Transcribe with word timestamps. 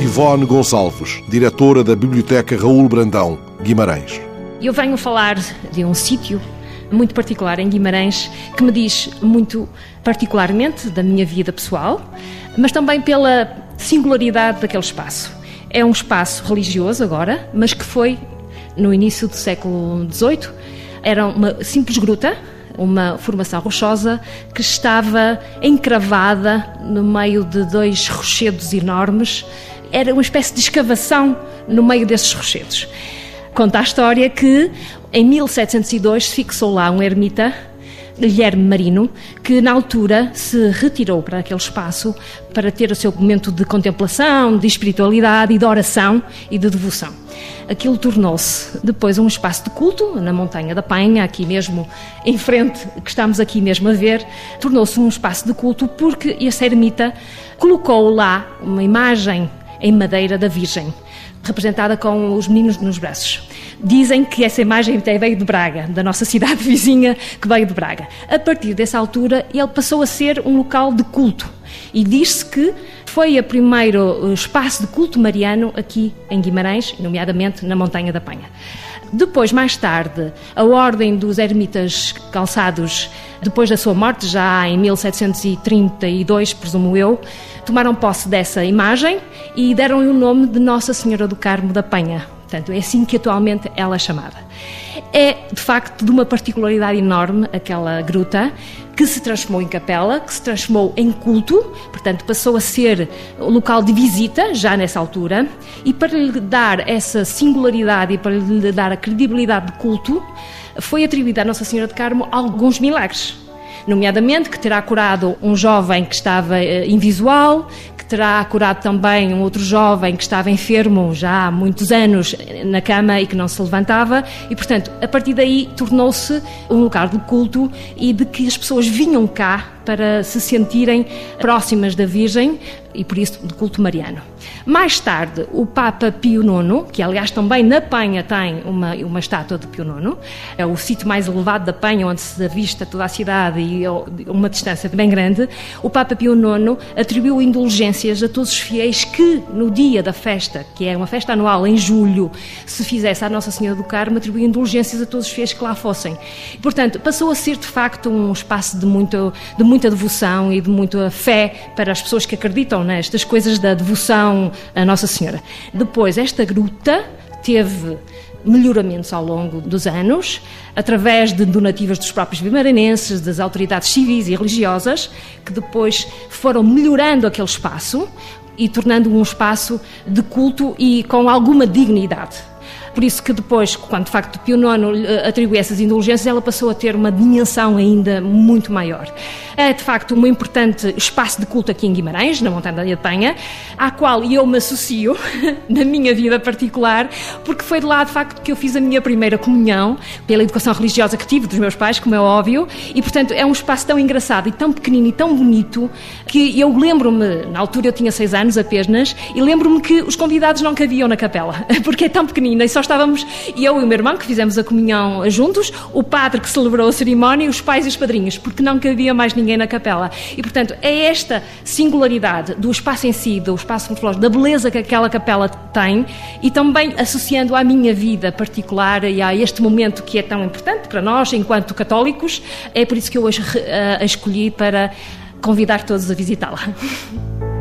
Ivone 0.00 0.44
Gonçalves, 0.46 1.22
diretora 1.28 1.84
da 1.84 1.94
Biblioteca 1.94 2.56
Raul 2.56 2.88
Brandão, 2.88 3.38
Guimarães. 3.62 4.20
Eu 4.60 4.72
venho 4.72 4.96
falar 4.96 5.36
de 5.70 5.84
um 5.84 5.94
sítio 5.94 6.40
muito 6.90 7.14
particular 7.14 7.58
em 7.58 7.68
Guimarães 7.68 8.30
que 8.56 8.62
me 8.62 8.72
diz 8.72 9.10
muito 9.22 9.68
particularmente 10.02 10.90
da 10.90 11.02
minha 11.02 11.24
vida 11.24 11.52
pessoal, 11.52 12.00
mas 12.56 12.72
também 12.72 13.00
pela 13.00 13.56
singularidade 13.76 14.60
daquele 14.60 14.82
espaço. 14.82 15.32
É 15.70 15.84
um 15.84 15.90
espaço 15.90 16.44
religioso 16.44 17.02
agora, 17.02 17.48
mas 17.54 17.72
que 17.72 17.84
foi 17.84 18.18
no 18.76 18.92
início 18.92 19.28
do 19.28 19.36
século 19.36 20.06
XVIII. 20.10 20.48
Era 21.02 21.26
uma 21.26 21.62
simples 21.62 21.98
gruta, 21.98 22.36
uma 22.76 23.18
formação 23.18 23.60
rochosa 23.60 24.20
que 24.54 24.60
estava 24.60 25.40
encravada 25.62 26.78
no 26.82 27.02
meio 27.02 27.44
de 27.44 27.64
dois 27.64 28.08
rochedos 28.08 28.72
enormes 28.72 29.44
era 29.92 30.12
uma 30.12 30.22
espécie 30.22 30.54
de 30.54 30.60
escavação 30.60 31.36
no 31.68 31.82
meio 31.82 32.06
desses 32.06 32.32
rochedos. 32.32 32.88
Conta 33.54 33.78
a 33.78 33.82
história 33.82 34.28
que 34.30 34.70
em 35.12 35.24
1702 35.26 36.28
se 36.28 36.36
fixou 36.36 36.72
lá 36.72 36.90
um 36.90 37.02
ermita, 37.02 37.54
Guilherme 38.18 38.62
Marino, 38.62 39.10
que 39.42 39.60
na 39.60 39.72
altura 39.72 40.30
se 40.32 40.70
retirou 40.70 41.22
para 41.22 41.38
aquele 41.38 41.60
espaço 41.60 42.14
para 42.54 42.70
ter 42.70 42.90
o 42.90 42.94
seu 42.94 43.12
momento 43.12 43.50
de 43.50 43.64
contemplação, 43.64 44.56
de 44.56 44.66
espiritualidade 44.66 45.52
e 45.52 45.58
de 45.58 45.64
oração 45.64 46.22
e 46.50 46.58
de 46.58 46.70
devoção. 46.70 47.12
Aquilo 47.68 47.96
tornou-se 47.96 48.78
depois 48.84 49.18
um 49.18 49.26
espaço 49.26 49.64
de 49.64 49.70
culto 49.70 50.20
na 50.20 50.32
Montanha 50.32 50.74
da 50.74 50.82
Penha, 50.82 51.24
aqui 51.24 51.44
mesmo 51.44 51.88
em 52.24 52.36
frente, 52.38 52.86
que 53.02 53.10
estamos 53.10 53.40
aqui 53.40 53.60
mesmo 53.60 53.88
a 53.88 53.92
ver, 53.92 54.24
tornou-se 54.60 54.98
um 55.00 55.08
espaço 55.08 55.46
de 55.46 55.54
culto 55.54 55.88
porque 55.88 56.36
esse 56.40 56.64
ermita 56.64 57.12
colocou 57.58 58.10
lá 58.10 58.46
uma 58.62 58.82
imagem 58.82 59.50
em 59.82 59.92
madeira 59.92 60.38
da 60.38 60.48
Virgem, 60.48 60.94
representada 61.42 61.96
com 61.96 62.34
os 62.34 62.46
meninos 62.46 62.78
nos 62.78 62.98
braços. 62.98 63.48
Dizem 63.82 64.24
que 64.24 64.44
essa 64.44 64.62
imagem 64.62 64.96
até 64.96 65.18
veio 65.18 65.36
de 65.36 65.44
Braga, 65.44 65.88
da 65.88 66.02
nossa 66.02 66.24
cidade 66.24 66.62
vizinha, 66.64 67.16
que 67.40 67.48
veio 67.48 67.66
de 67.66 67.74
Braga. 67.74 68.06
A 68.28 68.38
partir 68.38 68.74
dessa 68.74 68.98
altura, 68.98 69.44
ele 69.52 69.66
passou 69.66 70.00
a 70.00 70.06
ser 70.06 70.40
um 70.46 70.56
local 70.56 70.94
de 70.94 71.02
culto. 71.02 71.50
E 71.92 72.04
diz-se 72.04 72.44
que 72.44 72.72
foi 73.06 73.38
o 73.38 73.42
primeiro 73.42 74.30
eh, 74.30 74.32
espaço 74.32 74.82
de 74.82 74.88
culto 74.88 75.18
mariano 75.18 75.72
aqui 75.76 76.14
em 76.30 76.40
Guimarães, 76.40 76.94
nomeadamente 76.98 77.66
na 77.66 77.76
Montanha 77.76 78.12
da 78.12 78.20
Penha. 78.20 78.48
Depois, 79.12 79.52
mais 79.52 79.76
tarde, 79.76 80.32
a 80.56 80.64
Ordem 80.64 81.16
dos 81.16 81.36
Ermitas 81.36 82.14
Calçados, 82.32 83.10
depois 83.42 83.68
da 83.68 83.76
sua 83.76 83.92
morte, 83.92 84.26
já 84.26 84.68
em 84.68 84.78
1732, 84.78 86.54
presumo 86.54 86.96
eu, 86.96 87.20
tomaram 87.66 87.94
posse 87.94 88.28
dessa 88.28 88.64
imagem 88.64 89.18
e 89.56 89.74
deram-lhe 89.74 90.08
o 90.08 90.14
nome 90.14 90.46
de 90.46 90.60
Nossa 90.60 90.94
Senhora 90.94 91.26
do 91.26 91.34
Carmo 91.34 91.72
da 91.72 91.82
Penha. 91.82 92.26
Portanto, 92.52 92.70
é 92.70 92.78
assim 92.78 93.02
que 93.06 93.16
atualmente 93.16 93.72
ela 93.74 93.96
é 93.96 93.98
chamada. 93.98 94.36
É, 95.10 95.38
de 95.50 95.60
facto, 95.60 96.04
de 96.04 96.10
uma 96.10 96.26
particularidade 96.26 96.98
enorme 96.98 97.48
aquela 97.50 98.02
gruta, 98.02 98.52
que 98.94 99.06
se 99.06 99.22
transformou 99.22 99.62
em 99.62 99.66
capela, 99.66 100.20
que 100.20 100.34
se 100.34 100.42
transformou 100.42 100.92
em 100.94 101.10
culto, 101.10 101.62
portanto, 101.90 102.26
passou 102.26 102.54
a 102.54 102.60
ser 102.60 103.08
local 103.38 103.82
de 103.82 103.94
visita, 103.94 104.54
já 104.54 104.76
nessa 104.76 105.00
altura, 105.00 105.48
e 105.82 105.94
para 105.94 106.12
lhe 106.12 106.40
dar 106.40 106.86
essa 106.86 107.24
singularidade 107.24 108.12
e 108.12 108.18
para 108.18 108.32
lhe 108.32 108.70
dar 108.70 108.92
a 108.92 108.98
credibilidade 108.98 109.72
de 109.72 109.72
culto, 109.78 110.22
foi 110.78 111.04
atribuída 111.04 111.40
à 111.40 111.44
Nossa 111.46 111.64
Senhora 111.64 111.88
de 111.88 111.94
Carmo 111.94 112.28
alguns 112.30 112.78
milagres 112.78 113.34
nomeadamente 113.86 114.48
que 114.48 114.58
terá 114.58 114.80
curado 114.80 115.36
um 115.42 115.56
jovem 115.56 116.04
que 116.04 116.14
estava 116.14 116.54
uh, 116.56 116.84
invisual, 116.86 117.68
terá 118.12 118.44
curado 118.44 118.82
também 118.82 119.32
um 119.32 119.40
outro 119.40 119.64
jovem 119.64 120.14
que 120.14 120.22
estava 120.22 120.50
enfermo 120.50 121.14
já 121.14 121.46
há 121.46 121.50
muitos 121.50 121.90
anos 121.90 122.36
na 122.66 122.78
cama 122.78 123.18
e 123.18 123.26
que 123.26 123.34
não 123.34 123.48
se 123.48 123.62
levantava, 123.62 124.22
e 124.50 124.54
portanto, 124.54 124.90
a 125.00 125.08
partir 125.08 125.32
daí 125.32 125.70
tornou-se 125.78 126.42
um 126.68 126.82
lugar 126.82 127.08
de 127.08 127.18
culto 127.20 127.72
e 127.96 128.12
de 128.12 128.26
que 128.26 128.46
as 128.46 128.54
pessoas 128.54 128.86
vinham 128.86 129.26
cá 129.26 129.68
para 129.84 130.22
se 130.22 130.40
sentirem 130.40 131.06
próximas 131.38 131.94
da 131.94 132.06
Virgem 132.06 132.58
e 132.94 133.04
por 133.04 133.18
isso 133.18 133.38
de 133.46 133.54
culto 133.54 133.80
mariano. 133.80 134.20
Mais 134.66 135.00
tarde, 135.00 135.46
o 135.52 135.64
Papa 135.64 136.12
Pio 136.12 136.42
IX, 136.42 136.90
que 136.92 137.02
aliás 137.02 137.30
também 137.30 137.62
na 137.62 137.80
Penha 137.80 138.22
tem 138.22 138.62
uma, 138.64 138.94
uma 138.94 139.18
estátua 139.18 139.58
de 139.58 139.66
Pio 139.66 139.84
IX, 139.84 140.16
é 140.56 140.66
o 140.66 140.76
sítio 140.76 141.06
mais 141.08 141.26
elevado 141.28 141.64
da 141.64 141.72
Penha, 141.72 142.06
onde 142.06 142.20
se 142.20 142.42
avista 142.44 142.84
toda 142.84 143.04
a 143.04 143.08
cidade 143.08 143.60
e 143.60 143.84
uma 144.28 144.48
distância 144.48 144.88
bem 144.88 145.08
grande, 145.08 145.48
o 145.82 145.88
Papa 145.88 146.14
Pio 146.14 146.34
IX 146.34 146.76
atribuiu 146.96 147.40
indulgências 147.40 148.22
a 148.22 148.28
todos 148.28 148.50
os 148.50 148.58
fiéis 148.58 149.04
que, 149.04 149.42
no 149.52 149.70
dia 149.70 150.02
da 150.02 150.12
festa, 150.12 150.66
que 150.74 150.86
é 150.86 150.96
uma 150.96 151.06
festa 151.06 151.32
anual 151.32 151.66
em 151.66 151.76
julho, 151.76 152.30
se 152.66 152.84
fizesse 152.84 153.24
à 153.24 153.30
Nossa 153.30 153.50
Senhora 153.50 153.76
do 153.76 153.84
Carmo, 153.84 154.18
atribuiu 154.18 154.44
indulgências 154.44 155.00
a 155.00 155.06
todos 155.06 155.26
os 155.26 155.32
fiéis 155.32 155.52
que 155.52 155.62
lá 155.62 155.74
fossem. 155.74 156.16
Portanto, 156.60 157.00
passou 157.00 157.30
a 157.30 157.34
ser 157.34 157.56
de 157.56 157.66
facto 157.66 158.10
um 158.10 158.32
espaço 158.32 158.78
de 158.78 158.86
muito, 158.86 159.32
de 159.56 159.64
muita 159.72 159.88
devoção 159.88 160.52
e 160.52 160.60
de 160.60 160.68
muita 160.68 161.10
fé 161.10 161.70
para 161.74 161.90
as 161.92 162.02
pessoas 162.02 162.26
que 162.26 162.34
acreditam 162.34 162.84
nestas 162.84 163.24
coisas 163.24 163.58
da 163.58 163.72
devoção 163.72 164.52
a 164.74 164.84
Nossa 164.84 165.06
Senhora. 165.06 165.42
Depois, 165.72 166.18
esta 166.18 166.44
gruta 166.44 167.06
teve 167.42 167.96
melhoramentos 168.44 169.14
ao 169.14 169.24
longo 169.24 169.62
dos 169.62 169.86
anos, 169.86 170.42
através 170.76 171.32
de 171.32 171.46
donativas 171.46 171.98
dos 171.98 172.12
próprios 172.12 172.42
vimaranenses, 172.42 173.22
das 173.22 173.40
autoridades 173.40 173.88
civis 173.88 174.28
e 174.28 174.36
religiosas, 174.36 175.10
que 175.42 175.54
depois 175.54 176.06
foram 176.28 176.62
melhorando 176.62 177.26
aquele 177.26 177.48
espaço 177.48 178.06
e 178.58 178.68
tornando 178.68 179.10
um 179.10 179.22
espaço 179.22 179.80
de 180.06 180.22
culto 180.22 180.74
e 180.78 181.02
com 181.04 181.30
alguma 181.30 181.66
dignidade. 181.66 182.51
Por 182.94 183.02
isso 183.02 183.22
que 183.22 183.32
depois, 183.32 183.74
quando 183.74 184.04
de 184.04 184.10
facto 184.10 184.38
Pio 184.40 184.56
IX 184.56 185.26
atribuiu 185.26 185.58
essas 185.58 185.80
indulgências, 185.80 186.26
ela 186.26 186.42
passou 186.42 186.68
a 186.70 186.74
ter 186.74 186.94
uma 186.94 187.10
dimensão 187.10 187.76
ainda 187.76 188.20
muito 188.20 188.72
maior. 188.72 189.12
É 189.56 189.72
de 189.72 189.82
facto 189.82 190.14
um 190.14 190.26
importante 190.26 190.92
espaço 190.96 191.40
de 191.40 191.46
culto 191.46 191.70
aqui 191.70 191.86
em 191.86 191.92
Guimarães, 191.92 192.40
na 192.40 192.50
Montanha 192.50 192.96
da 192.96 192.96
Penha, 192.96 193.36
à 193.78 193.90
qual 193.90 194.24
eu 194.24 194.46
me 194.46 194.58
associo 194.58 195.16
na 195.68 195.84
minha 195.84 196.14
vida 196.14 196.38
particular, 196.38 197.08
porque 197.44 197.62
foi 197.62 197.80
de 197.80 197.86
lá 197.86 198.04
de 198.04 198.10
facto 198.10 198.42
que 198.42 198.52
eu 198.52 198.56
fiz 198.56 198.76
a 198.76 198.80
minha 198.80 199.00
primeira 199.00 199.38
comunhão, 199.38 199.96
pela 200.26 200.42
educação 200.42 200.72
religiosa 200.72 201.16
que 201.16 201.26
tive 201.26 201.46
dos 201.46 201.58
meus 201.58 201.74
pais, 201.74 201.98
como 201.98 202.14
é 202.14 202.20
óbvio, 202.20 202.68
e 202.94 203.00
portanto 203.00 203.32
é 203.32 203.44
um 203.44 203.52
espaço 203.52 203.86
tão 203.86 203.98
engraçado 203.98 204.48
e 204.48 204.52
tão 204.52 204.72
pequenino 204.72 205.06
e 205.06 205.12
tão 205.12 205.34
bonito 205.34 205.90
que 206.26 206.58
eu 206.58 206.76
lembro-me, 206.76 207.46
na 207.46 207.60
altura 207.60 207.88
eu 207.88 207.92
tinha 207.92 208.12
seis 208.12 208.34
anos 208.34 208.58
apenas, 208.58 209.16
e 209.34 209.40
lembro-me 209.40 209.80
que 209.80 210.02
os 210.02 210.16
convidados 210.16 210.60
não 210.60 210.74
cabiam 210.74 211.08
na 211.08 211.16
capela, 211.16 211.66
porque 211.84 212.04
é 212.04 212.08
tão 212.08 212.26
pequenina 212.26 212.64
e 212.64 212.68
só 212.68 212.81
estávamos 212.84 213.26
eu 213.56 213.80
e 213.80 213.84
o 213.84 213.86
meu 213.86 213.92
irmão, 213.92 214.16
que 214.16 214.26
fizemos 214.26 214.58
a 214.58 214.64
comunhão 214.64 215.28
juntos, 215.30 215.72
o 215.92 216.02
padre 216.02 216.40
que 216.40 216.48
celebrou 216.48 216.88
a 216.88 216.92
cerimónia 216.92 217.48
os 217.48 217.60
pais 217.60 217.84
e 217.84 217.88
os 217.88 217.96
padrinhos, 217.96 218.38
porque 218.38 218.62
não 218.62 218.78
cabia 218.78 219.14
mais 219.14 219.34
ninguém 219.34 219.56
na 219.56 219.66
capela. 219.66 220.10
E, 220.36 220.42
portanto, 220.42 220.74
é 220.82 221.06
esta 221.06 221.42
singularidade 221.64 222.54
do 222.54 222.70
espaço 222.70 223.06
em 223.06 223.12
si, 223.12 223.40
do 223.40 223.54
espaço 223.54 223.90
morfológico, 223.90 224.22
da 224.22 224.28
beleza 224.28 224.70
que 224.70 224.78
aquela 224.78 225.08
capela 225.08 225.48
tem 225.48 226.06
e 226.42 226.50
também 226.50 226.94
associando 226.98 227.54
à 227.54 227.62
minha 227.62 227.94
vida 227.94 228.32
particular 228.32 229.04
e 229.04 229.22
a 229.22 229.34
este 229.34 229.62
momento 229.62 230.02
que 230.02 230.18
é 230.18 230.22
tão 230.22 230.44
importante 230.44 230.88
para 230.88 231.02
nós, 231.02 231.32
enquanto 231.32 231.74
católicos, 231.74 232.42
é 232.74 232.84
por 232.84 232.96
isso 232.96 233.10
que 233.10 233.18
eu 233.18 233.24
hoje 233.24 233.42
a 234.00 234.04
escolhi 234.04 234.50
para 234.50 234.92
convidar 235.40 235.84
todos 235.84 236.10
a 236.10 236.14
visitá-la. 236.14 236.60